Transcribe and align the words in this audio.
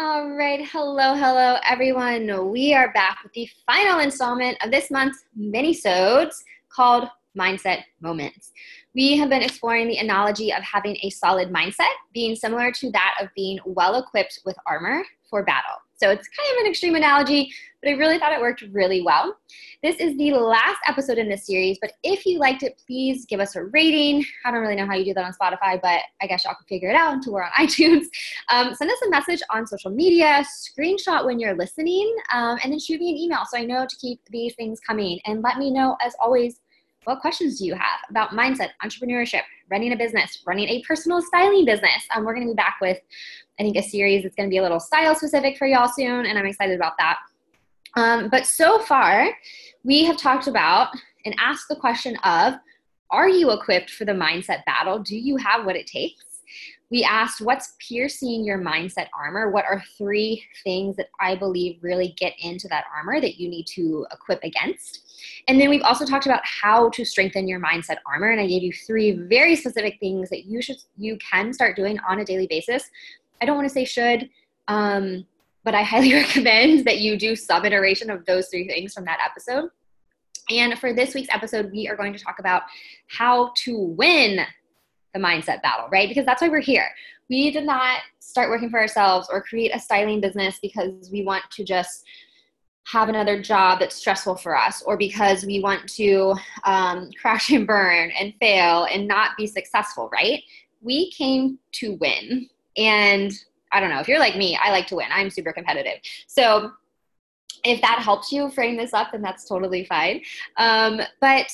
All 0.00 0.30
right, 0.30 0.64
hello, 0.64 1.16
hello, 1.16 1.56
everyone. 1.64 2.52
We 2.52 2.72
are 2.72 2.92
back 2.92 3.18
with 3.24 3.32
the 3.32 3.48
final 3.66 3.98
installment 3.98 4.56
of 4.62 4.70
this 4.70 4.92
month's 4.92 5.24
mini-sodes 5.34 6.40
called 6.68 7.08
Mindset 7.36 7.82
Moments. 8.00 8.52
We 8.94 9.16
have 9.16 9.28
been 9.28 9.42
exploring 9.42 9.88
the 9.88 9.98
analogy 9.98 10.52
of 10.52 10.62
having 10.62 10.96
a 11.02 11.10
solid 11.10 11.52
mindset 11.52 11.90
being 12.14 12.36
similar 12.36 12.70
to 12.70 12.92
that 12.92 13.16
of 13.20 13.28
being 13.34 13.58
well 13.64 13.96
equipped 13.96 14.38
with 14.44 14.54
armor 14.68 15.02
for 15.28 15.42
battle. 15.42 15.78
So 15.98 16.10
it's 16.10 16.28
kind 16.28 16.56
of 16.56 16.64
an 16.64 16.70
extreme 16.70 16.94
analogy, 16.94 17.52
but 17.82 17.90
I 17.90 17.94
really 17.94 18.18
thought 18.18 18.32
it 18.32 18.40
worked 18.40 18.62
really 18.72 19.02
well. 19.02 19.36
This 19.82 19.96
is 19.96 20.16
the 20.16 20.32
last 20.32 20.78
episode 20.86 21.18
in 21.18 21.28
this 21.28 21.46
series, 21.46 21.78
but 21.80 21.92
if 22.02 22.24
you 22.24 22.38
liked 22.38 22.62
it, 22.62 22.80
please 22.86 23.26
give 23.26 23.40
us 23.40 23.56
a 23.56 23.64
rating. 23.64 24.24
I 24.44 24.50
don't 24.50 24.60
really 24.60 24.76
know 24.76 24.86
how 24.86 24.94
you 24.94 25.04
do 25.04 25.14
that 25.14 25.24
on 25.24 25.32
Spotify, 25.32 25.80
but 25.80 26.00
I 26.22 26.26
guess 26.26 26.44
y'all 26.44 26.54
can 26.54 26.66
figure 26.68 26.88
it 26.88 26.94
out 26.94 27.14
until 27.14 27.32
we're 27.32 27.42
on 27.42 27.50
iTunes. 27.58 28.06
Um, 28.48 28.74
send 28.74 28.90
us 28.90 28.98
a 29.06 29.10
message 29.10 29.42
on 29.50 29.66
social 29.66 29.90
media, 29.90 30.44
screenshot 30.78 31.24
when 31.24 31.40
you're 31.40 31.56
listening, 31.56 32.14
um, 32.32 32.58
and 32.62 32.72
then 32.72 32.78
shoot 32.78 33.00
me 33.00 33.10
an 33.10 33.16
email 33.16 33.40
so 33.48 33.58
I 33.58 33.64
know 33.64 33.86
to 33.88 33.96
keep 33.96 34.20
these 34.30 34.54
things 34.54 34.78
coming. 34.80 35.18
And 35.26 35.42
let 35.42 35.58
me 35.58 35.70
know, 35.72 35.96
as 36.00 36.14
always, 36.20 36.60
what 37.08 37.20
questions 37.20 37.58
do 37.58 37.64
you 37.64 37.74
have 37.74 38.00
about 38.10 38.32
mindset, 38.32 38.68
entrepreneurship, 38.84 39.40
running 39.70 39.94
a 39.94 39.96
business, 39.96 40.42
running 40.46 40.68
a 40.68 40.82
personal 40.82 41.22
styling 41.22 41.64
business? 41.64 42.06
Um, 42.14 42.22
we're 42.26 42.34
going 42.34 42.46
to 42.46 42.52
be 42.52 42.56
back 42.56 42.76
with, 42.82 42.98
I 43.58 43.62
think, 43.62 43.78
a 43.78 43.82
series 43.82 44.22
that's 44.22 44.34
going 44.34 44.46
to 44.46 44.50
be 44.50 44.58
a 44.58 44.62
little 44.62 44.78
style 44.78 45.14
specific 45.14 45.56
for 45.56 45.66
y'all 45.66 45.88
soon, 45.88 46.26
and 46.26 46.38
I'm 46.38 46.44
excited 46.44 46.76
about 46.76 46.92
that. 46.98 47.16
Um, 47.96 48.28
but 48.28 48.44
so 48.44 48.80
far, 48.80 49.30
we 49.84 50.04
have 50.04 50.18
talked 50.18 50.48
about 50.48 50.88
and 51.24 51.34
asked 51.40 51.68
the 51.70 51.76
question 51.76 52.14
of 52.24 52.54
Are 53.10 53.28
you 53.28 53.52
equipped 53.52 53.88
for 53.88 54.04
the 54.04 54.12
mindset 54.12 54.62
battle? 54.66 54.98
Do 54.98 55.16
you 55.16 55.38
have 55.38 55.64
what 55.64 55.76
it 55.76 55.86
takes? 55.86 56.27
We 56.90 57.04
asked, 57.04 57.40
What's 57.40 57.74
piercing 57.86 58.44
your 58.44 58.58
mindset 58.58 59.08
armor? 59.16 59.50
What 59.50 59.64
are 59.64 59.82
three 59.96 60.42
things 60.64 60.96
that 60.96 61.08
I 61.20 61.36
believe 61.36 61.78
really 61.82 62.14
get 62.16 62.34
into 62.40 62.68
that 62.68 62.84
armor 62.94 63.20
that 63.20 63.38
you 63.38 63.48
need 63.48 63.66
to 63.74 64.06
equip 64.12 64.42
against? 64.42 65.04
And 65.48 65.60
then 65.60 65.68
we've 65.68 65.82
also 65.82 66.04
talked 66.04 66.26
about 66.26 66.40
how 66.44 66.90
to 66.90 67.04
strengthen 67.04 67.48
your 67.48 67.60
mindset 67.60 67.96
armor. 68.06 68.30
And 68.30 68.40
I 68.40 68.46
gave 68.46 68.62
you 68.62 68.72
three 68.72 69.12
very 69.12 69.56
specific 69.56 69.98
things 70.00 70.30
that 70.30 70.44
you 70.44 70.62
should 70.62 70.78
you 70.96 71.18
can 71.18 71.52
start 71.52 71.76
doing 71.76 71.98
on 72.08 72.20
a 72.20 72.24
daily 72.24 72.46
basis. 72.46 72.84
I 73.40 73.46
don't 73.46 73.56
want 73.56 73.68
to 73.68 73.74
say 73.74 73.84
should. 73.84 74.28
Um, 74.68 75.26
but 75.64 75.74
I 75.74 75.82
highly 75.82 76.12
recommend 76.14 76.86
that 76.86 77.00
you 77.00 77.18
do 77.18 77.36
some 77.36 77.64
iteration 77.64 78.10
of 78.10 78.24
those 78.24 78.48
three 78.48 78.66
things 78.66 78.94
from 78.94 79.04
that 79.04 79.18
episode. 79.24 79.70
And 80.50 80.78
for 80.78 80.94
this 80.94 81.14
week's 81.14 81.28
episode, 81.30 81.70
we 81.72 81.88
are 81.88 81.96
going 81.96 82.14
to 82.14 82.18
talk 82.18 82.38
about 82.38 82.62
how 83.06 83.52
to 83.64 83.78
win 83.78 84.40
the 85.14 85.20
mindset 85.20 85.62
battle, 85.62 85.88
right? 85.90 86.08
Because 86.08 86.26
that's 86.26 86.42
why 86.42 86.48
we're 86.48 86.60
here. 86.60 86.86
We 87.30 87.50
did 87.50 87.64
not 87.64 88.00
start 88.20 88.50
working 88.50 88.70
for 88.70 88.78
ourselves 88.78 89.28
or 89.30 89.42
create 89.42 89.74
a 89.74 89.80
styling 89.80 90.20
business 90.20 90.58
because 90.60 91.10
we 91.10 91.24
want 91.24 91.44
to 91.52 91.64
just 91.64 92.04
have 92.90 93.08
another 93.08 93.40
job 93.40 93.80
that's 93.80 93.96
stressful 93.96 94.36
for 94.36 94.56
us 94.56 94.82
or 94.82 94.96
because 94.96 95.44
we 95.44 95.60
want 95.60 95.86
to 95.94 96.34
um, 96.64 97.10
crash 97.20 97.50
and 97.50 97.66
burn 97.66 98.10
and 98.18 98.32
fail 98.40 98.86
and 98.90 99.06
not 99.06 99.36
be 99.36 99.46
successful, 99.46 100.08
right? 100.12 100.42
We 100.80 101.10
came 101.10 101.58
to 101.72 101.94
win. 101.96 102.48
And 102.76 103.32
I 103.72 103.80
don't 103.80 103.90
know, 103.90 104.00
if 104.00 104.08
you're 104.08 104.18
like 104.18 104.36
me, 104.36 104.58
I 104.62 104.70
like 104.70 104.86
to 104.88 104.96
win. 104.96 105.08
I'm 105.10 105.28
super 105.28 105.52
competitive. 105.52 106.00
So 106.26 106.72
if 107.64 107.80
that 107.80 107.98
helps 107.98 108.32
you 108.32 108.48
frame 108.50 108.76
this 108.76 108.94
up, 108.94 109.08
then 109.12 109.20
that's 109.20 109.46
totally 109.46 109.84
fine. 109.84 110.22
Um, 110.56 111.00
but 111.20 111.52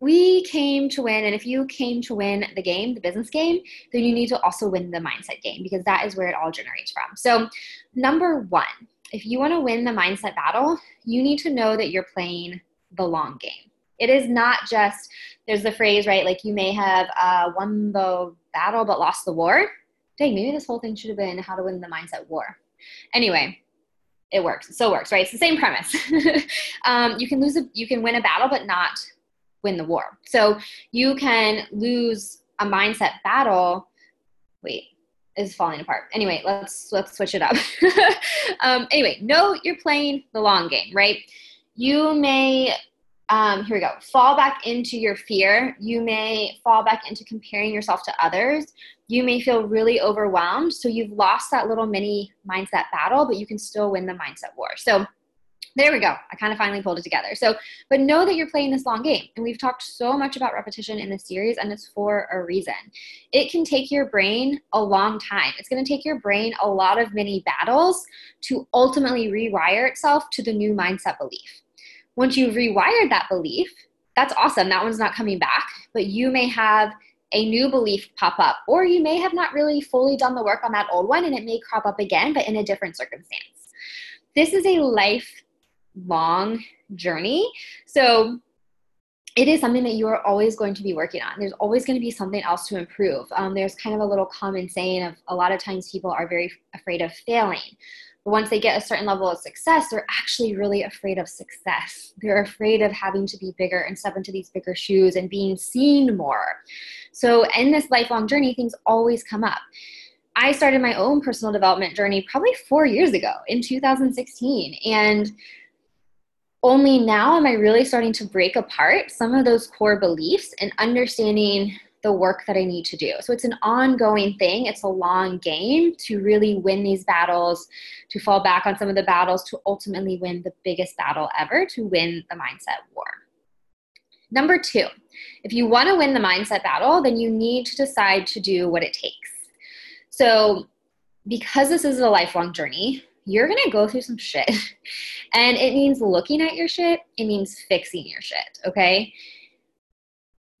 we 0.00 0.44
came 0.44 0.88
to 0.90 1.02
win, 1.02 1.24
and 1.24 1.34
if 1.34 1.46
you 1.46 1.64
came 1.66 2.02
to 2.02 2.14
win 2.14 2.44
the 2.54 2.62
game, 2.62 2.94
the 2.94 3.00
business 3.00 3.30
game, 3.30 3.60
then 3.92 4.02
you 4.02 4.14
need 4.14 4.28
to 4.28 4.40
also 4.42 4.68
win 4.68 4.90
the 4.90 4.98
mindset 4.98 5.40
game 5.42 5.62
because 5.62 5.84
that 5.84 6.04
is 6.04 6.16
where 6.16 6.28
it 6.28 6.34
all 6.34 6.50
generates 6.50 6.92
from. 6.92 7.16
So, 7.16 7.48
number 7.94 8.40
one, 8.48 8.64
if 9.12 9.24
you 9.24 9.38
want 9.38 9.52
to 9.52 9.60
win 9.60 9.84
the 9.84 9.92
mindset 9.92 10.34
battle, 10.34 10.78
you 11.04 11.22
need 11.22 11.38
to 11.38 11.50
know 11.50 11.76
that 11.76 11.90
you're 11.90 12.06
playing 12.12 12.60
the 12.96 13.04
long 13.04 13.38
game. 13.40 13.70
It 13.98 14.10
is 14.10 14.28
not 14.28 14.58
just, 14.68 15.10
there's 15.46 15.62
the 15.62 15.72
phrase, 15.72 16.06
right? 16.06 16.24
Like 16.24 16.44
you 16.44 16.52
may 16.52 16.72
have 16.72 17.08
uh, 17.18 17.52
won 17.56 17.92
the 17.92 18.34
battle 18.52 18.84
but 18.84 18.98
lost 18.98 19.24
the 19.24 19.32
war 19.32 19.70
dang, 20.18 20.34
maybe 20.34 20.50
this 20.50 20.66
whole 20.66 20.78
thing 20.78 20.94
should 20.94 21.10
have 21.10 21.18
been 21.18 21.38
how 21.38 21.56
to 21.56 21.62
win 21.62 21.80
the 21.80 21.86
mindset 21.86 22.26
war. 22.28 22.56
Anyway, 23.14 23.58
it 24.32 24.42
works. 24.42 24.68
It 24.68 24.74
still 24.74 24.90
works, 24.90 25.12
right? 25.12 25.22
It's 25.22 25.32
the 25.32 25.38
same 25.38 25.56
premise. 25.56 25.94
um, 26.84 27.16
you 27.18 27.28
can 27.28 27.40
lose 27.40 27.56
a, 27.56 27.66
you 27.72 27.86
can 27.86 28.02
win 28.02 28.16
a 28.16 28.20
battle, 28.20 28.48
but 28.48 28.66
not 28.66 28.98
win 29.66 29.76
the 29.76 29.84
war. 29.84 30.18
So 30.24 30.58
you 30.92 31.16
can 31.16 31.66
lose 31.72 32.42
a 32.60 32.64
mindset 32.64 33.14
battle. 33.24 33.88
Wait, 34.62 34.84
is 35.36 35.54
falling 35.54 35.80
apart. 35.80 36.04
Anyway, 36.14 36.40
let's 36.44 36.92
let's 36.92 37.16
switch 37.16 37.34
it 37.34 37.42
up. 37.42 37.56
um, 38.60 38.86
anyway, 38.90 39.18
know 39.20 39.56
you're 39.62 39.76
playing 39.82 40.24
the 40.32 40.40
long 40.40 40.68
game, 40.68 40.92
right? 40.94 41.18
You 41.74 42.14
may 42.14 42.74
um, 43.28 43.64
here 43.64 43.76
we 43.76 43.80
go. 43.80 43.90
Fall 44.00 44.36
back 44.36 44.66
into 44.66 44.96
your 44.96 45.16
fear. 45.16 45.76
You 45.80 46.00
may 46.00 46.58
fall 46.62 46.84
back 46.84 47.08
into 47.08 47.24
comparing 47.24 47.74
yourself 47.74 48.02
to 48.04 48.14
others. 48.24 48.66
You 49.08 49.24
may 49.24 49.40
feel 49.40 49.66
really 49.66 50.00
overwhelmed. 50.00 50.72
So 50.72 50.88
you've 50.88 51.10
lost 51.10 51.50
that 51.50 51.68
little 51.68 51.86
mini 51.86 52.32
mindset 52.48 52.84
battle, 52.92 53.26
but 53.26 53.36
you 53.36 53.46
can 53.46 53.58
still 53.58 53.90
win 53.90 54.06
the 54.06 54.12
mindset 54.12 54.56
war. 54.56 54.68
So 54.76 55.04
there 55.76 55.92
we 55.92 56.00
go. 56.00 56.14
I 56.32 56.36
kind 56.36 56.52
of 56.52 56.58
finally 56.58 56.82
pulled 56.82 56.98
it 56.98 57.02
together. 57.02 57.34
So, 57.34 57.54
but 57.90 58.00
know 58.00 58.24
that 58.24 58.34
you're 58.34 58.50
playing 58.50 58.70
this 58.70 58.86
long 58.86 59.02
game. 59.02 59.26
And 59.36 59.44
we've 59.44 59.58
talked 59.58 59.82
so 59.82 60.16
much 60.16 60.36
about 60.36 60.54
repetition 60.54 60.98
in 60.98 61.10
this 61.10 61.26
series, 61.26 61.58
and 61.58 61.70
it's 61.70 61.88
for 61.88 62.28
a 62.32 62.42
reason. 62.42 62.74
It 63.32 63.50
can 63.50 63.62
take 63.62 63.90
your 63.90 64.06
brain 64.06 64.60
a 64.72 64.82
long 64.82 65.18
time. 65.18 65.52
It's 65.58 65.68
going 65.68 65.84
to 65.84 65.88
take 65.88 66.04
your 66.04 66.18
brain 66.18 66.54
a 66.62 66.68
lot 66.68 66.98
of 66.98 67.12
mini 67.12 67.44
battles 67.44 68.06
to 68.42 68.66
ultimately 68.72 69.28
rewire 69.28 69.88
itself 69.88 70.30
to 70.30 70.42
the 70.42 70.52
new 70.52 70.72
mindset 70.72 71.18
belief. 71.18 71.62
Once 72.16 72.36
you've 72.38 72.54
rewired 72.54 73.10
that 73.10 73.26
belief, 73.28 73.70
that's 74.16 74.32
awesome. 74.38 74.70
That 74.70 74.82
one's 74.82 74.98
not 74.98 75.14
coming 75.14 75.38
back, 75.38 75.68
but 75.92 76.06
you 76.06 76.30
may 76.30 76.48
have 76.48 76.92
a 77.32 77.50
new 77.50 77.68
belief 77.68 78.08
pop 78.16 78.38
up, 78.38 78.56
or 78.66 78.84
you 78.84 79.02
may 79.02 79.18
have 79.18 79.34
not 79.34 79.52
really 79.52 79.82
fully 79.82 80.16
done 80.16 80.34
the 80.34 80.42
work 80.42 80.60
on 80.64 80.72
that 80.72 80.86
old 80.90 81.08
one 81.08 81.26
and 81.26 81.34
it 81.34 81.44
may 81.44 81.60
crop 81.60 81.84
up 81.84 82.00
again, 82.00 82.32
but 82.32 82.48
in 82.48 82.56
a 82.56 82.64
different 82.64 82.96
circumstance. 82.96 83.42
This 84.34 84.52
is 84.52 84.64
a 84.64 84.80
lifelong 85.96 86.62
journey. 86.94 87.50
So 87.86 88.40
it 89.36 89.48
is 89.48 89.60
something 89.60 89.84
that 89.84 89.94
you 89.94 90.06
are 90.06 90.26
always 90.26 90.56
going 90.56 90.74
to 90.74 90.82
be 90.82 90.94
working 90.94 91.20
on. 91.22 91.38
There's 91.38 91.52
always 91.54 91.84
going 91.84 91.96
to 91.96 92.00
be 92.00 92.10
something 92.10 92.42
else 92.42 92.66
to 92.68 92.78
improve. 92.78 93.26
Um, 93.32 93.54
there's 93.54 93.74
kind 93.74 93.94
of 93.94 94.00
a 94.00 94.04
little 94.04 94.26
common 94.26 94.68
saying 94.68 95.02
of 95.02 95.14
a 95.28 95.34
lot 95.34 95.52
of 95.52 95.60
times 95.60 95.90
people 95.90 96.10
are 96.10 96.26
very 96.26 96.50
afraid 96.74 97.02
of 97.02 97.12
failing. 97.12 97.76
But 98.24 98.30
once 98.30 98.48
they 98.48 98.58
get 98.58 98.82
a 98.82 98.84
certain 98.84 99.04
level 99.04 99.30
of 99.30 99.38
success, 99.38 99.88
they're 99.90 100.06
actually 100.10 100.56
really 100.56 100.84
afraid 100.84 101.18
of 101.18 101.28
success. 101.28 102.14
They're 102.22 102.42
afraid 102.42 102.80
of 102.80 102.90
having 102.92 103.26
to 103.26 103.36
be 103.36 103.54
bigger 103.58 103.80
and 103.80 103.96
step 103.96 104.16
into 104.16 104.32
these 104.32 104.48
bigger 104.50 104.74
shoes 104.74 105.16
and 105.16 105.28
being 105.28 105.56
seen 105.56 106.16
more. 106.16 106.62
So, 107.12 107.44
in 107.56 107.70
this 107.70 107.88
lifelong 107.90 108.26
journey, 108.26 108.54
things 108.54 108.74
always 108.86 109.22
come 109.22 109.44
up. 109.44 109.60
I 110.34 110.52
started 110.52 110.82
my 110.82 110.94
own 110.94 111.20
personal 111.20 111.52
development 111.52 111.94
journey 111.94 112.26
probably 112.30 112.54
four 112.68 112.84
years 112.84 113.12
ago 113.12 113.32
in 113.48 113.62
2016. 113.62 114.78
And 114.84 115.30
only 116.62 116.98
now 116.98 117.36
am 117.36 117.46
I 117.46 117.52
really 117.52 117.84
starting 117.84 118.12
to 118.14 118.24
break 118.24 118.56
apart 118.56 119.10
some 119.10 119.34
of 119.34 119.44
those 119.44 119.66
core 119.66 120.00
beliefs 120.00 120.54
and 120.60 120.72
understanding 120.78 121.78
the 122.02 122.12
work 122.12 122.44
that 122.46 122.56
I 122.56 122.64
need 122.64 122.84
to 122.86 122.96
do. 122.96 123.14
So 123.20 123.32
it's 123.32 123.44
an 123.44 123.56
ongoing 123.62 124.36
thing, 124.38 124.66
it's 124.66 124.84
a 124.84 124.88
long 124.88 125.38
game 125.38 125.94
to 125.98 126.20
really 126.20 126.54
win 126.56 126.84
these 126.84 127.04
battles, 127.04 127.66
to 128.10 128.20
fall 128.20 128.42
back 128.42 128.64
on 128.64 128.78
some 128.78 128.88
of 128.88 128.94
the 128.94 129.02
battles, 129.02 129.42
to 129.50 129.58
ultimately 129.66 130.18
win 130.22 130.42
the 130.44 130.52
biggest 130.62 130.96
battle 130.96 131.28
ever, 131.36 131.66
to 131.66 131.86
win 131.86 132.22
the 132.30 132.36
mindset 132.36 132.78
war. 132.94 133.06
Number 134.30 134.56
two, 134.56 134.86
if 135.42 135.52
you 135.52 135.66
want 135.66 135.88
to 135.88 135.96
win 135.96 136.14
the 136.14 136.20
mindset 136.20 136.62
battle, 136.62 137.02
then 137.02 137.16
you 137.16 137.28
need 137.28 137.66
to 137.66 137.76
decide 137.76 138.26
to 138.28 138.40
do 138.40 138.68
what 138.68 138.84
it 138.84 138.92
takes. 138.92 139.30
So, 140.10 140.68
because 141.26 141.68
this 141.68 141.84
is 141.84 141.98
a 141.98 142.08
lifelong 142.08 142.52
journey, 142.52 143.02
you're 143.26 143.48
going 143.48 143.62
to 143.64 143.70
go 143.70 143.86
through 143.86 144.02
some 144.02 144.18
shit. 144.18 144.50
And 145.34 145.56
it 145.56 145.74
means 145.74 146.00
looking 146.00 146.40
at 146.40 146.54
your 146.54 146.68
shit, 146.68 147.00
it 147.18 147.26
means 147.26 147.58
fixing 147.68 148.06
your 148.06 148.22
shit, 148.22 148.60
okay? 148.64 149.12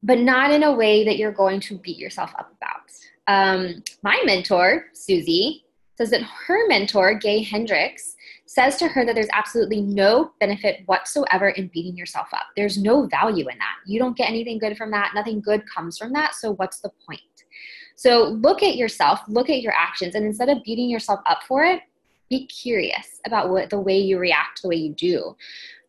but 0.06 0.20
not 0.20 0.52
in 0.52 0.62
a 0.62 0.72
way 0.72 1.04
that 1.04 1.18
you're 1.18 1.32
going 1.32 1.60
to 1.60 1.78
beat 1.78 1.98
yourself 1.98 2.32
up 2.38 2.52
about. 2.56 2.82
Um, 3.26 3.82
my 4.02 4.22
mentor, 4.24 4.86
Susie, 4.94 5.64
says 5.96 6.10
that 6.10 6.22
her 6.22 6.68
mentor, 6.68 7.14
Gay 7.14 7.42
Hendricks, 7.42 8.14
says 8.46 8.76
to 8.76 8.86
her 8.86 9.04
that 9.04 9.16
there's 9.16 9.28
absolutely 9.32 9.80
no 9.80 10.30
benefit 10.38 10.82
whatsoever 10.86 11.48
in 11.48 11.68
beating 11.74 11.96
yourself 11.96 12.28
up. 12.32 12.46
There's 12.54 12.80
no 12.80 13.08
value 13.08 13.48
in 13.48 13.58
that. 13.58 13.76
You 13.84 13.98
don't 13.98 14.16
get 14.16 14.28
anything 14.28 14.58
good 14.58 14.76
from 14.76 14.92
that. 14.92 15.10
Nothing 15.14 15.40
good 15.40 15.64
comes 15.68 15.98
from 15.98 16.12
that. 16.12 16.36
So, 16.36 16.52
what's 16.52 16.78
the 16.78 16.90
point? 17.04 17.20
So, 17.96 18.24
look 18.24 18.62
at 18.62 18.76
yourself, 18.76 19.20
look 19.26 19.50
at 19.50 19.62
your 19.62 19.72
actions, 19.72 20.14
and 20.14 20.24
instead 20.24 20.48
of 20.48 20.62
beating 20.64 20.88
yourself 20.88 21.20
up 21.26 21.40
for 21.48 21.64
it, 21.64 21.80
be 22.28 22.46
curious 22.46 23.20
about 23.24 23.50
what 23.50 23.70
the 23.70 23.80
way 23.80 23.98
you 23.98 24.18
react, 24.18 24.62
the 24.62 24.68
way 24.68 24.76
you 24.76 24.94
do. 24.94 25.36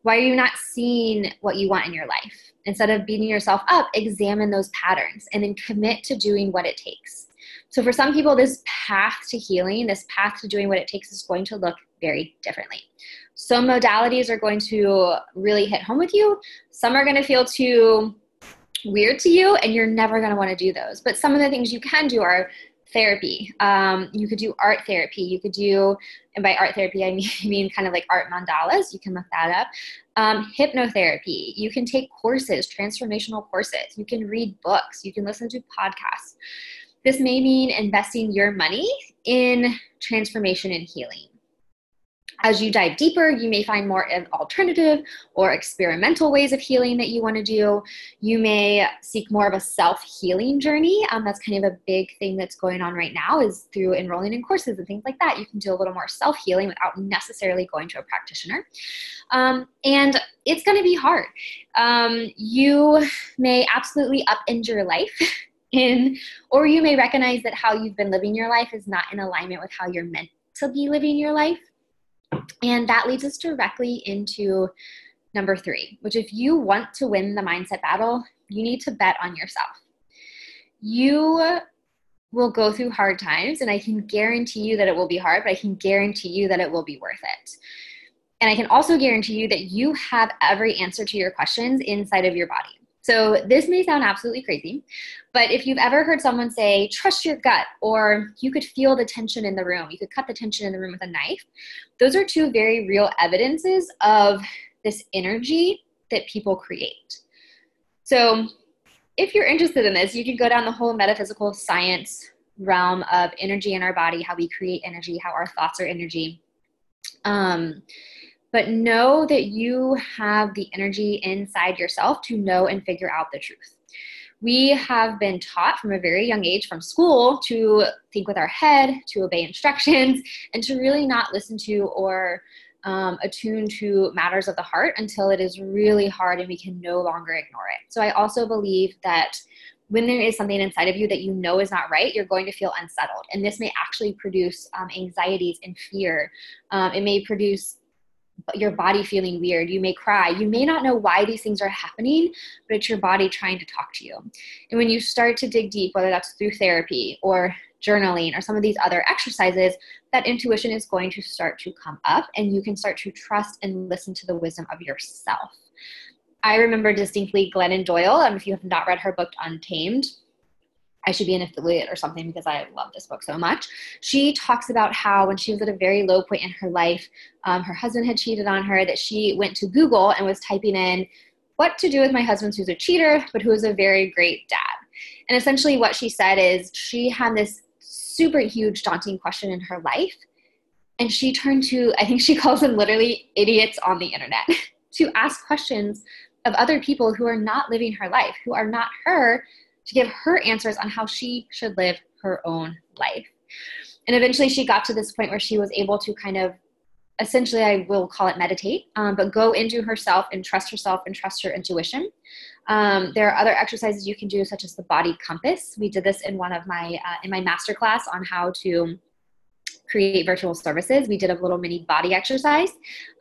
Why 0.03 0.17
are 0.17 0.21
you 0.21 0.35
not 0.35 0.51
seeing 0.55 1.33
what 1.41 1.57
you 1.57 1.69
want 1.69 1.85
in 1.85 1.93
your 1.93 2.07
life? 2.07 2.51
Instead 2.65 2.89
of 2.89 3.05
beating 3.05 3.27
yourself 3.27 3.61
up, 3.67 3.87
examine 3.93 4.51
those 4.51 4.69
patterns 4.69 5.27
and 5.33 5.43
then 5.43 5.55
commit 5.55 6.03
to 6.05 6.15
doing 6.15 6.51
what 6.51 6.65
it 6.65 6.77
takes. 6.77 7.27
So, 7.69 7.83
for 7.83 7.91
some 7.91 8.13
people, 8.13 8.35
this 8.35 8.63
path 8.65 9.17
to 9.29 9.37
healing, 9.37 9.87
this 9.87 10.05
path 10.13 10.39
to 10.41 10.47
doing 10.47 10.67
what 10.67 10.77
it 10.77 10.87
takes 10.87 11.11
is 11.11 11.23
going 11.23 11.45
to 11.45 11.57
look 11.57 11.75
very 12.01 12.35
differently. 12.41 12.79
Some 13.35 13.67
modalities 13.67 14.29
are 14.29 14.37
going 14.37 14.59
to 14.59 15.15
really 15.35 15.65
hit 15.65 15.81
home 15.81 15.97
with 15.97 16.13
you, 16.13 16.39
some 16.71 16.95
are 16.95 17.03
going 17.03 17.15
to 17.15 17.23
feel 17.23 17.45
too 17.45 18.15
weird 18.85 19.19
to 19.19 19.29
you, 19.29 19.55
and 19.55 19.73
you're 19.73 19.87
never 19.87 20.19
going 20.19 20.31
to 20.31 20.35
want 20.35 20.49
to 20.49 20.55
do 20.55 20.71
those. 20.71 21.01
But 21.01 21.17
some 21.17 21.33
of 21.33 21.39
the 21.39 21.49
things 21.49 21.73
you 21.73 21.79
can 21.79 22.07
do 22.07 22.21
are 22.21 22.49
therapy. 22.93 23.53
Um, 23.59 24.09
you 24.13 24.27
could 24.27 24.37
do 24.37 24.53
art 24.59 24.79
therapy. 24.85 25.21
You 25.21 25.39
could 25.39 25.51
do, 25.51 25.95
and 26.35 26.43
by 26.43 26.55
art 26.55 26.75
therapy, 26.75 27.03
I 27.03 27.11
mean, 27.15 27.29
I 27.43 27.47
mean 27.47 27.69
kind 27.69 27.87
of 27.87 27.93
like 27.93 28.05
art 28.09 28.31
mandalas. 28.31 28.93
You 28.93 28.99
can 28.99 29.13
look 29.13 29.25
that 29.31 29.51
up. 29.55 29.67
Um, 30.15 30.51
hypnotherapy. 30.57 31.53
You 31.55 31.69
can 31.69 31.85
take 31.85 32.09
courses, 32.11 32.67
transformational 32.67 33.47
courses. 33.49 33.97
You 33.97 34.05
can 34.05 34.27
read 34.27 34.59
books. 34.61 35.05
You 35.05 35.13
can 35.13 35.25
listen 35.25 35.49
to 35.49 35.59
podcasts. 35.59 36.35
This 37.03 37.19
may 37.19 37.39
mean 37.39 37.69
investing 37.69 38.31
your 38.31 38.51
money 38.51 38.89
in 39.25 39.75
transformation 39.99 40.71
and 40.71 40.87
healing. 40.87 41.27
As 42.43 42.61
you 42.61 42.71
dive 42.71 42.97
deeper, 42.97 43.29
you 43.29 43.49
may 43.49 43.63
find 43.63 43.87
more 43.87 44.07
alternative 44.33 45.03
or 45.33 45.53
experimental 45.53 46.31
ways 46.31 46.53
of 46.53 46.59
healing 46.59 46.95
that 46.97 47.09
you 47.09 47.21
want 47.21 47.35
to 47.35 47.43
do. 47.43 47.81
You 48.19 48.37
may 48.37 48.87
seek 49.01 49.31
more 49.31 49.47
of 49.47 49.53
a 49.53 49.59
self-healing 49.59 50.59
journey. 50.59 51.05
Um, 51.11 51.25
that's 51.25 51.39
kind 51.39 51.65
of 51.65 51.73
a 51.73 51.77
big 51.87 52.09
thing 52.19 52.37
that's 52.37 52.55
going 52.55 52.81
on 52.81 52.93
right 52.93 53.13
now 53.13 53.39
is 53.39 53.67
through 53.73 53.95
enrolling 53.95 54.33
in 54.33 54.43
courses 54.43 54.77
and 54.77 54.85
things 54.85 55.03
like 55.03 55.17
that. 55.19 55.39
You 55.39 55.47
can 55.47 55.57
do 55.57 55.73
a 55.73 55.75
little 55.75 55.93
more 55.93 56.07
self-healing 56.07 56.67
without 56.67 56.97
necessarily 56.97 57.67
going 57.73 57.87
to 57.89 57.99
a 57.99 58.03
practitioner. 58.03 58.67
Um, 59.31 59.67
and 59.83 60.21
it's 60.45 60.63
going 60.63 60.77
to 60.77 60.83
be 60.83 60.95
hard. 60.95 61.25
Um, 61.75 62.29
you 62.37 63.03
may 63.39 63.65
absolutely 63.73 64.25
upend 64.25 64.67
your 64.67 64.83
life. 64.83 65.11
in 65.73 66.17
or 66.49 66.65
you 66.65 66.81
may 66.81 66.95
recognize 66.95 67.43
that 67.43 67.53
how 67.53 67.73
you've 67.73 67.97
been 67.97 68.09
living 68.09 68.33
your 68.33 68.49
life 68.49 68.69
is 68.73 68.87
not 68.87 69.03
in 69.11 69.19
alignment 69.19 69.59
with 69.61 69.69
how 69.77 69.85
you're 69.85 70.05
meant 70.05 70.29
to 70.55 70.69
be 70.69 70.87
living 70.87 71.17
your 71.17 71.33
life 71.33 71.59
and 72.63 72.87
that 72.89 73.07
leads 73.07 73.23
us 73.23 73.37
directly 73.37 74.01
into 74.05 74.67
number 75.33 75.55
three, 75.55 75.97
which 76.01 76.15
if 76.15 76.33
you 76.33 76.55
want 76.55 76.93
to 76.95 77.07
win 77.07 77.35
the 77.35 77.41
mindset 77.41 77.81
battle, 77.81 78.23
you 78.49 78.63
need 78.63 78.79
to 78.81 78.91
bet 78.91 79.17
on 79.21 79.35
yourself. 79.35 79.69
You 80.81 81.59
will 82.31 82.51
go 82.51 82.71
through 82.71 82.91
hard 82.91 83.19
times, 83.19 83.61
and 83.61 83.69
I 83.69 83.79
can 83.79 84.01
guarantee 84.01 84.61
you 84.61 84.77
that 84.77 84.87
it 84.87 84.95
will 84.95 85.07
be 85.07 85.17
hard, 85.17 85.43
but 85.43 85.51
I 85.51 85.55
can 85.55 85.75
guarantee 85.75 86.29
you 86.29 86.47
that 86.47 86.59
it 86.59 86.71
will 86.71 86.83
be 86.83 86.97
worth 86.97 87.19
it. 87.23 87.51
And 88.41 88.49
I 88.49 88.55
can 88.55 88.67
also 88.67 88.97
guarantee 88.97 89.35
you 89.35 89.47
that 89.47 89.71
you 89.71 89.93
have 89.93 90.31
every 90.41 90.75
answer 90.75 91.05
to 91.05 91.17
your 91.17 91.31
questions 91.31 91.81
inside 91.81 92.25
of 92.25 92.35
your 92.35 92.47
body. 92.47 92.79
So 93.07 93.41
this 93.47 93.69
may 93.69 93.85
sound 93.85 94.03
absolutely 94.03 94.41
crazy, 94.41 94.83
but 95.31 95.49
if 95.49 95.65
you've 95.65 95.77
ever 95.77 96.03
heard 96.03 96.19
someone 96.19 96.51
say, 96.51 96.89
trust 96.89 97.23
your 97.23 97.37
gut, 97.37 97.65
or 97.79 98.33
you 98.41 98.51
could 98.51 98.65
feel 98.65 98.97
the 98.97 99.05
tension 99.05 99.45
in 99.45 99.55
the 99.55 99.63
room, 99.63 99.87
you 99.89 99.97
could 99.97 100.11
cut 100.11 100.27
the 100.27 100.33
tension 100.33 100.67
in 100.67 100.73
the 100.73 100.79
room 100.79 100.91
with 100.91 101.01
a 101.01 101.07
knife, 101.07 101.45
those 102.01 102.17
are 102.17 102.25
two 102.25 102.51
very 102.51 102.85
real 102.85 103.09
evidences 103.17 103.89
of 104.01 104.41
this 104.83 105.05
energy 105.13 105.85
that 106.11 106.27
people 106.27 106.57
create. 106.57 107.21
So 108.03 108.49
if 109.15 109.33
you're 109.33 109.45
interested 109.45 109.85
in 109.85 109.93
this, 109.93 110.13
you 110.13 110.25
can 110.25 110.35
go 110.35 110.49
down 110.49 110.65
the 110.65 110.71
whole 110.73 110.93
metaphysical 110.93 111.53
science 111.53 112.29
realm 112.59 113.05
of 113.09 113.31
energy 113.39 113.73
in 113.73 113.83
our 113.83 113.93
body, 113.93 114.21
how 114.21 114.35
we 114.35 114.49
create 114.49 114.81
energy, 114.83 115.17
how 115.23 115.31
our 115.31 115.47
thoughts 115.47 115.79
are 115.79 115.85
energy. 115.85 116.41
Um, 117.23 117.83
but 118.51 118.69
know 118.69 119.25
that 119.27 119.45
you 119.45 119.95
have 119.95 120.53
the 120.53 120.69
energy 120.73 121.15
inside 121.23 121.77
yourself 121.79 122.21
to 122.23 122.37
know 122.37 122.67
and 122.67 122.83
figure 122.83 123.11
out 123.11 123.27
the 123.31 123.39
truth. 123.39 123.75
We 124.39 124.69
have 124.69 125.19
been 125.19 125.39
taught 125.39 125.79
from 125.79 125.93
a 125.93 125.99
very 125.99 126.27
young 126.27 126.45
age 126.45 126.67
from 126.67 126.79
school 126.79 127.39
to 127.47 127.85
think 128.13 128.27
with 128.27 128.37
our 128.37 128.47
head, 128.47 128.93
to 129.09 129.21
obey 129.21 129.43
instructions, 129.43 130.21
and 130.53 130.61
to 130.63 130.79
really 130.79 131.07
not 131.07 131.33
listen 131.33 131.57
to 131.59 131.85
or 131.95 132.43
um, 132.83 133.17
attune 133.23 133.67
to 133.79 134.11
matters 134.13 134.47
of 134.47 134.55
the 134.55 134.61
heart 134.61 134.93
until 134.97 135.29
it 135.29 135.41
is 135.41 135.59
really 135.59 136.07
hard 136.07 136.39
and 136.39 136.47
we 136.47 136.57
can 136.57 136.79
no 136.79 137.01
longer 137.01 137.33
ignore 137.33 137.67
it. 137.67 137.91
So 137.91 138.01
I 138.01 138.11
also 138.11 138.47
believe 138.47 138.95
that 139.03 139.37
when 139.89 140.05
there 140.05 140.21
is 140.21 140.35
something 140.35 140.59
inside 140.59 140.87
of 140.87 140.95
you 140.95 141.07
that 141.07 141.21
you 141.21 141.33
know 141.33 141.59
is 141.59 141.71
not 141.71 141.89
right, 141.89 142.13
you're 142.13 142.25
going 142.25 142.45
to 142.45 142.51
feel 142.51 142.73
unsettled. 142.79 143.25
And 143.31 143.43
this 143.43 143.59
may 143.59 143.73
actually 143.77 144.13
produce 144.13 144.69
um, 144.77 144.89
anxieties 144.95 145.59
and 145.63 145.77
fear. 145.77 146.31
Um, 146.71 146.93
it 146.93 147.03
may 147.03 147.23
produce 147.25 147.77
your 148.53 148.71
body 148.71 149.03
feeling 149.03 149.39
weird. 149.39 149.69
You 149.69 149.79
may 149.79 149.93
cry. 149.93 150.29
You 150.29 150.47
may 150.47 150.65
not 150.65 150.83
know 150.83 150.95
why 150.95 151.25
these 151.25 151.41
things 151.41 151.61
are 151.61 151.67
happening, 151.67 152.31
but 152.67 152.77
it's 152.77 152.89
your 152.89 152.97
body 152.97 153.29
trying 153.29 153.59
to 153.59 153.65
talk 153.65 153.93
to 153.95 154.05
you. 154.05 154.17
And 154.71 154.77
when 154.77 154.89
you 154.89 154.99
start 154.99 155.37
to 155.37 155.47
dig 155.47 155.71
deep, 155.71 155.93
whether 155.93 156.09
that's 156.09 156.33
through 156.33 156.51
therapy 156.51 157.19
or 157.21 157.55
journaling 157.81 158.37
or 158.37 158.41
some 158.41 158.55
of 158.55 158.61
these 158.61 158.77
other 158.83 159.03
exercises, 159.09 159.75
that 160.13 160.25
intuition 160.25 160.71
is 160.71 160.85
going 160.85 161.11
to 161.11 161.21
start 161.21 161.59
to 161.59 161.71
come 161.73 161.99
up 162.05 162.27
and 162.35 162.53
you 162.53 162.61
can 162.61 162.75
start 162.75 162.97
to 162.97 163.11
trust 163.11 163.59
and 163.63 163.89
listen 163.89 164.13
to 164.13 164.25
the 164.25 164.35
wisdom 164.35 164.65
of 164.71 164.81
yourself. 164.81 165.51
I 166.43 166.55
remember 166.55 166.93
distinctly 166.93 167.51
Glennon 167.53 167.85
Doyle, 167.85 168.21
um, 168.21 168.35
if 168.35 168.47
you 168.47 168.53
have 168.53 168.63
not 168.63 168.87
read 168.87 168.99
her 168.99 169.11
book 169.11 169.31
Untamed, 169.43 170.05
I 171.07 171.11
should 171.11 171.25
be 171.25 171.35
an 171.35 171.41
affiliate 171.41 171.89
or 171.89 171.95
something 171.95 172.27
because 172.27 172.45
I 172.45 172.67
love 172.75 172.91
this 172.93 173.07
book 173.07 173.23
so 173.23 173.37
much. 173.37 173.67
She 174.01 174.33
talks 174.33 174.69
about 174.69 174.93
how 174.93 175.25
when 175.27 175.37
she 175.37 175.53
was 175.53 175.61
at 175.61 175.69
a 175.69 175.73
very 175.73 176.03
low 176.03 176.21
point 176.21 176.43
in 176.43 176.49
her 176.59 176.69
life, 176.69 177.07
um, 177.45 177.63
her 177.63 177.73
husband 177.73 178.05
had 178.05 178.17
cheated 178.17 178.45
on 178.45 178.63
her, 178.63 178.85
that 178.85 178.99
she 178.99 179.33
went 179.37 179.55
to 179.57 179.67
Google 179.67 180.11
and 180.11 180.25
was 180.25 180.41
typing 180.41 180.75
in 180.75 181.07
what 181.55 181.77
to 181.77 181.89
do 181.89 182.01
with 182.01 182.11
my 182.11 182.21
husband 182.21 182.53
who's 182.55 182.67
a 182.67 182.75
cheater, 182.75 183.25
but 183.31 183.41
who 183.41 183.51
is 183.51 183.63
a 183.63 183.73
very 183.73 184.11
great 184.11 184.49
dad. 184.49 184.59
And 185.29 185.37
essentially, 185.37 185.77
what 185.77 185.95
she 185.95 186.09
said 186.09 186.35
is 186.35 186.71
she 186.73 187.09
had 187.09 187.35
this 187.35 187.61
super 187.79 188.39
huge, 188.39 188.83
daunting 188.83 189.17
question 189.17 189.49
in 189.49 189.61
her 189.61 189.79
life. 189.79 190.15
And 190.99 191.11
she 191.11 191.31
turned 191.31 191.63
to, 191.65 191.93
I 191.97 192.05
think 192.05 192.19
she 192.19 192.35
calls 192.43 192.59
them 192.59 192.75
literally 192.75 193.31
idiots 193.37 193.79
on 193.85 193.97
the 193.97 194.07
internet, 194.07 194.45
to 194.95 195.09
ask 195.15 195.47
questions 195.47 196.03
of 196.43 196.53
other 196.55 196.81
people 196.81 197.13
who 197.13 197.25
are 197.25 197.37
not 197.37 197.69
living 197.69 197.93
her 197.93 198.09
life, 198.09 198.35
who 198.43 198.53
are 198.53 198.67
not 198.67 198.89
her, 199.05 199.45
to 199.87 199.93
give 199.93 200.07
her 200.07 200.41
answers 200.43 200.77
on 200.77 200.89
how 200.89 201.05
she 201.05 201.47
should 201.51 201.75
live 201.77 201.97
her 202.21 202.45
own 202.45 202.77
life. 202.97 203.25
And 204.07 204.15
eventually 204.15 204.49
she 204.49 204.65
got 204.65 204.85
to 204.85 204.93
this 204.93 205.11
point 205.11 205.29
where 205.29 205.39
she 205.39 205.57
was 205.57 205.71
able 205.73 205.97
to 205.99 206.13
kind 206.13 206.37
of 206.37 206.53
essentially 207.19 207.63
i 207.63 207.85
will 207.89 208.07
call 208.07 208.27
it 208.27 208.37
meditate 208.37 208.85
um, 208.95 209.15
but 209.15 209.33
go 209.33 209.51
into 209.53 209.81
herself 209.81 210.27
and 210.31 210.45
trust 210.45 210.69
herself 210.69 211.01
and 211.05 211.15
trust 211.15 211.43
her 211.43 211.51
intuition. 211.51 212.09
Um, 212.67 213.11
there 213.15 213.29
are 213.29 213.35
other 213.35 213.55
exercises 213.55 214.07
you 214.07 214.15
can 214.15 214.27
do 214.27 214.43
such 214.43 214.63
as 214.63 214.75
the 214.75 214.83
body 214.83 215.17
compass. 215.25 215.75
We 215.79 215.89
did 215.89 216.03
this 216.03 216.21
in 216.21 216.37
one 216.37 216.51
of 216.51 216.67
my 216.67 216.99
uh, 217.05 217.15
in 217.23 217.31
my 217.31 217.41
master 217.41 217.73
class 217.73 218.07
on 218.13 218.23
how 218.23 218.51
to 218.61 218.99
create 219.89 220.25
virtual 220.25 220.53
services. 220.53 221.07
We 221.07 221.17
did 221.17 221.29
a 221.29 221.41
little 221.41 221.57
mini 221.57 221.85
body 221.87 222.13
exercise. 222.13 222.71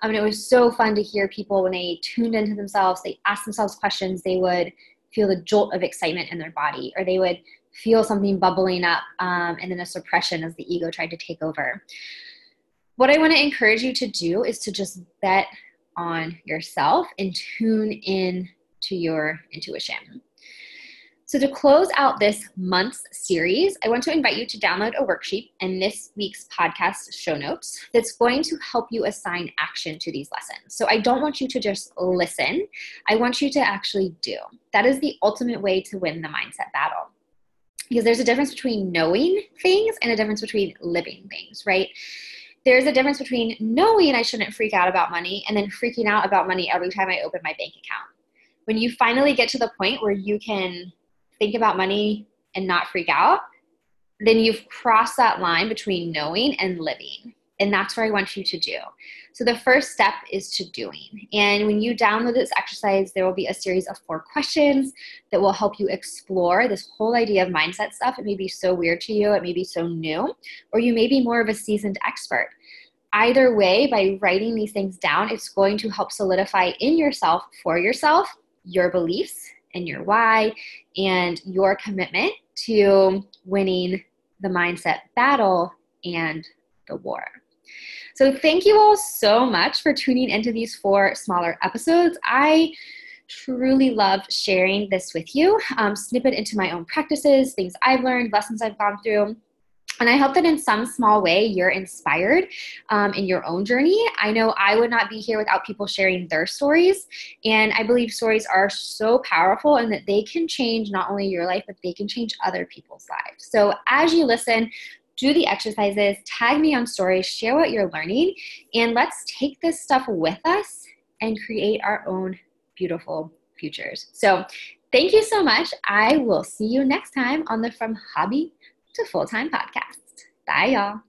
Um, 0.03 0.11
and 0.11 0.17
it 0.17 0.21
was 0.21 0.49
so 0.49 0.71
fun 0.71 0.97
to 0.97 1.03
hear 1.03 1.29
people 1.29 1.63
when 1.63 1.73
they 1.73 2.01
tuned 2.03 2.35
into 2.35 2.55
themselves 2.55 3.03
they 3.03 3.19
asked 3.25 3.45
themselves 3.45 3.77
questions 3.77 4.23
they 4.23 4.37
would 4.37 4.73
feel 5.13 5.29
the 5.29 5.43
jolt 5.43 5.75
of 5.75 5.83
excitement 5.83 6.31
in 6.31 6.39
their 6.39 6.51
body, 6.51 6.93
or 6.97 7.05
they 7.05 7.19
would 7.19 7.39
feel 7.73 8.03
something 8.03 8.39
bubbling 8.39 8.85
up 8.85 9.03
um, 9.19 9.57
and 9.61 9.71
then 9.71 9.81
a 9.81 9.87
suppression 9.87 10.43
as 10.43 10.55
the 10.57 10.75
ego 10.75 10.91
tried 10.91 11.11
to 11.11 11.17
take 11.17 11.43
over. 11.43 11.83
What 12.97 13.11
I 13.11 13.19
want 13.19 13.33
to 13.35 13.43
encourage 13.43 13.83
you 13.83 13.93
to 13.93 14.07
do 14.07 14.45
is 14.45 14.59
to 14.61 14.73
just 14.73 15.01
bet 15.21 15.47
on 15.97 16.39
yourself 16.45 17.07
and 17.19 17.35
tune 17.35 17.93
in 17.93 18.49
to 18.83 18.97
your 18.97 19.41
intuition. 19.53 20.23
So, 21.29 21.41
to 21.41 21.49
close 21.49 21.89
out 21.97 22.21
this 22.21 22.49
month's 22.57 23.03
series, 23.11 23.77
I 23.85 23.89
want 23.89 24.05
to 24.05 24.13
invite 24.13 24.37
you 24.37 24.47
to 24.47 24.59
download 24.61 24.93
a 24.97 25.05
worksheet 25.05 25.51
in 25.59 25.81
this 25.81 26.13
week's 26.15 26.47
podcast 26.57 27.13
show 27.13 27.37
notes 27.37 27.85
that's 27.93 28.13
going 28.13 28.45
to 28.45 28.57
help 28.59 28.87
you 28.93 29.07
assign 29.07 29.51
action 29.59 29.99
to 29.99 30.13
these 30.13 30.31
lessons. 30.31 30.77
So, 30.77 30.87
I 30.89 31.01
don't 31.01 31.21
want 31.21 31.41
you 31.41 31.49
to 31.49 31.59
just 31.59 31.93
listen, 31.99 32.69
I 33.09 33.17
want 33.17 33.43
you 33.43 33.51
to 33.51 33.59
actually 33.59 34.15
do. 34.23 34.37
That 34.73 34.87
is 34.87 35.01
the 35.01 35.17
ultimate 35.21 35.61
way 35.61 35.83
to 35.83 35.99
win 35.99 36.23
the 36.23 36.29
mindset 36.29 36.71
battle. 36.73 37.11
Because 37.89 38.05
there's 38.05 38.21
a 38.21 38.25
difference 38.25 38.55
between 38.55 38.93
knowing 38.93 39.43
things 39.61 39.97
and 40.03 40.13
a 40.13 40.17
difference 40.17 40.41
between 40.41 40.75
living 40.81 41.27
things, 41.29 41.65
right? 41.67 41.89
There's 42.65 42.85
a 42.85 42.93
difference 42.93 43.19
between 43.19 43.57
knowing 43.59 44.15
I 44.15 44.23
shouldn't 44.23 44.55
freak 44.55 44.75
out 44.75 44.89
about 44.89 45.11
money 45.11 45.45
and 45.49 45.57
then 45.57 45.71
freaking 45.71 46.07
out 46.07 46.25
about 46.25 46.47
money 46.47 46.71
every 46.73 46.91
time 46.91 47.09
I 47.09 47.23
open 47.25 47.41
my 47.43 47.55
bank 47.59 47.73
account. 47.73 48.11
When 48.67 48.79
you 48.79 48.93
finally 48.93 49.35
get 49.35 49.49
to 49.51 49.59
the 49.59 49.73
point 49.77 50.03
where 50.03 50.13
you 50.13 50.39
can 50.39 50.93
think 51.39 51.55
about 51.55 51.77
money 51.77 52.27
and 52.55 52.67
not 52.67 52.89
freak 52.89 53.09
out, 53.09 53.41
then 54.21 54.39
you've 54.39 54.67
crossed 54.69 55.17
that 55.19 55.41
line 55.41 55.69
between 55.69 56.13
knowing 56.13 56.59
and 56.59 56.79
living. 56.81 57.35
And 57.59 57.73
that's 57.73 57.97
where 57.97 58.05
I 58.05 58.11
want 58.11 58.37
you 58.37 58.45
to 58.45 58.59
do. 58.59 58.77
So 59.33 59.45
the 59.45 59.59
first 59.59 59.93
step 59.93 60.15
is 60.31 60.51
to 60.57 60.71
doing. 60.71 61.27
And 61.33 61.67
when 61.67 61.81
you 61.81 61.97
download 61.97 62.35
this 62.35 62.51
exercise, 62.57 63.13
there 63.13 63.25
will 63.25 63.35
be 63.35 63.47
a 63.47 63.55
series 63.55 63.87
of 63.87 63.99
four 64.07 64.21
questions 64.21 64.93
that 65.33 65.41
will 65.41 65.53
help 65.53 65.79
you 65.79 65.89
explore 65.89 66.69
this 66.69 66.89
whole 66.97 67.15
idea 67.15 67.47
of 67.47 67.53
mindset 67.53 67.93
stuff. 67.93 68.19
It 68.19 68.27
may 68.27 68.35
be 68.35 68.49
so 68.49 68.75
weird 68.75 69.01
to 69.03 69.13
you, 69.13 69.33
it 69.33 69.43
may 69.43 69.55
be 69.55 69.65
so 69.65 69.87
new, 69.87 70.35
or 70.73 70.81
you 70.81 70.93
may 70.93 71.07
be 71.07 71.23
more 71.23 71.41
of 71.41 71.49
a 71.49 71.55
seasoned 71.55 71.99
expert. 72.07 72.51
Either 73.13 73.55
way, 73.55 73.87
by 73.87 74.19
writing 74.21 74.55
these 74.55 74.73
things 74.73 74.99
down, 74.99 75.31
it's 75.31 75.49
going 75.49 75.79
to 75.79 75.89
help 75.89 76.13
solidify 76.13 76.73
in 76.81 76.99
yourself, 76.99 77.45
for 77.63 77.79
yourself, 77.79 78.29
your 78.65 78.91
beliefs 78.91 79.51
and 79.77 79.87
your 79.87 80.03
why 80.03 80.53
and 80.97 81.41
your 81.45 81.77
commitment 81.77 82.33
to 82.65 83.25
winning 83.45 84.03
the 84.41 84.49
mindset 84.49 84.99
battle, 85.15 85.73
and 86.05 86.47
the 86.89 86.97
war. 86.97 87.25
So, 88.15 88.33
thank 88.33 88.65
you 88.65 88.79
all 88.79 88.97
so 88.97 89.45
much 89.45 89.83
for 89.83 89.93
tuning 89.93 90.31
into 90.31 90.53
these 90.53 90.75
four 90.77 91.15
smaller 91.15 91.59
episodes. 91.63 92.19
I 92.25 92.73
truly 93.29 93.91
love 93.91 94.21
sharing 94.31 94.89
this 94.91 95.13
with 95.13 95.35
you, 95.35 95.59
um, 95.77 95.97
snippet 95.97 96.33
into 96.33 96.57
my 96.57 96.71
own 96.71 96.85
practices, 96.85 97.55
things 97.55 97.75
I've 97.83 98.05
learned, 98.05 98.33
lessons 98.33 98.63
I've 98.63 98.79
gone 98.79 98.99
through. 99.03 99.37
And 100.01 100.09
I 100.09 100.17
hope 100.17 100.35
that 100.35 100.45
in 100.45 100.59
some 100.59 100.85
small 100.85 101.23
way 101.23 101.47
you're 101.47 101.71
inspired 101.71 102.49
um, 102.91 103.15
in 103.15 103.25
your 103.25 103.45
own 103.47 103.65
journey. 103.65 103.99
I 104.19 104.31
know 104.33 104.51
I 104.59 104.77
would 104.77 104.91
not 104.91 105.09
be 105.09 105.21
here 105.21 105.39
without 105.39 105.65
people 105.65 105.87
sharing 105.87 106.29
their 106.29 106.47
stories. 106.47 107.07
And 107.45 107.73
I 107.73 107.83
believe 107.83 108.13
stories 108.13 108.47
are 108.47 108.69
so 108.69 109.21
powerful 109.21 109.77
and 109.77 109.91
that 109.93 110.03
they 110.07 110.23
can 110.23 110.47
change 110.47 110.91
not 110.91 111.11
only 111.11 111.27
your 111.27 111.47
life, 111.47 111.65
but 111.67 111.77
they 111.83 111.93
can 111.93 112.09
change 112.09 112.37
other 112.45 112.67
people's 112.67 113.07
lives. 113.09 113.49
So 113.51 113.75
as 113.89 114.13
you 114.13 114.25
listen, 114.25 114.71
do 115.17 115.33
the 115.33 115.47
exercises, 115.47 116.19
tag 116.27 116.61
me 116.61 116.75
on 116.75 116.87
stories, 116.87 117.27
share 117.27 117.57
what 117.57 117.71
you're 117.71 117.91
learning, 117.91 118.35
and 118.75 118.93
let's 118.93 119.25
take 119.27 119.59
this 119.61 119.81
stuff 119.81 120.05
with 120.09 120.39
us 120.45 120.85
and 121.23 121.39
create 121.47 121.81
our 121.83 122.05
own 122.07 122.39
beautiful 122.77 123.33
futures. 123.59 124.09
So, 124.13 124.45
thank 124.93 125.13
you 125.13 125.23
so 125.23 125.43
much. 125.43 125.73
I 125.87 126.19
will 126.19 126.45
see 126.45 126.67
you 126.67 126.85
next 126.85 127.13
time 127.13 127.45
on 127.47 127.63
the 127.63 127.73
From 127.73 127.99
Hobby 128.15 128.53
to 128.97 129.05
Full 129.05 129.27
Time 129.27 129.51
podcast. 129.51 130.01
Bye, 130.47 130.67
y'all. 130.67 131.01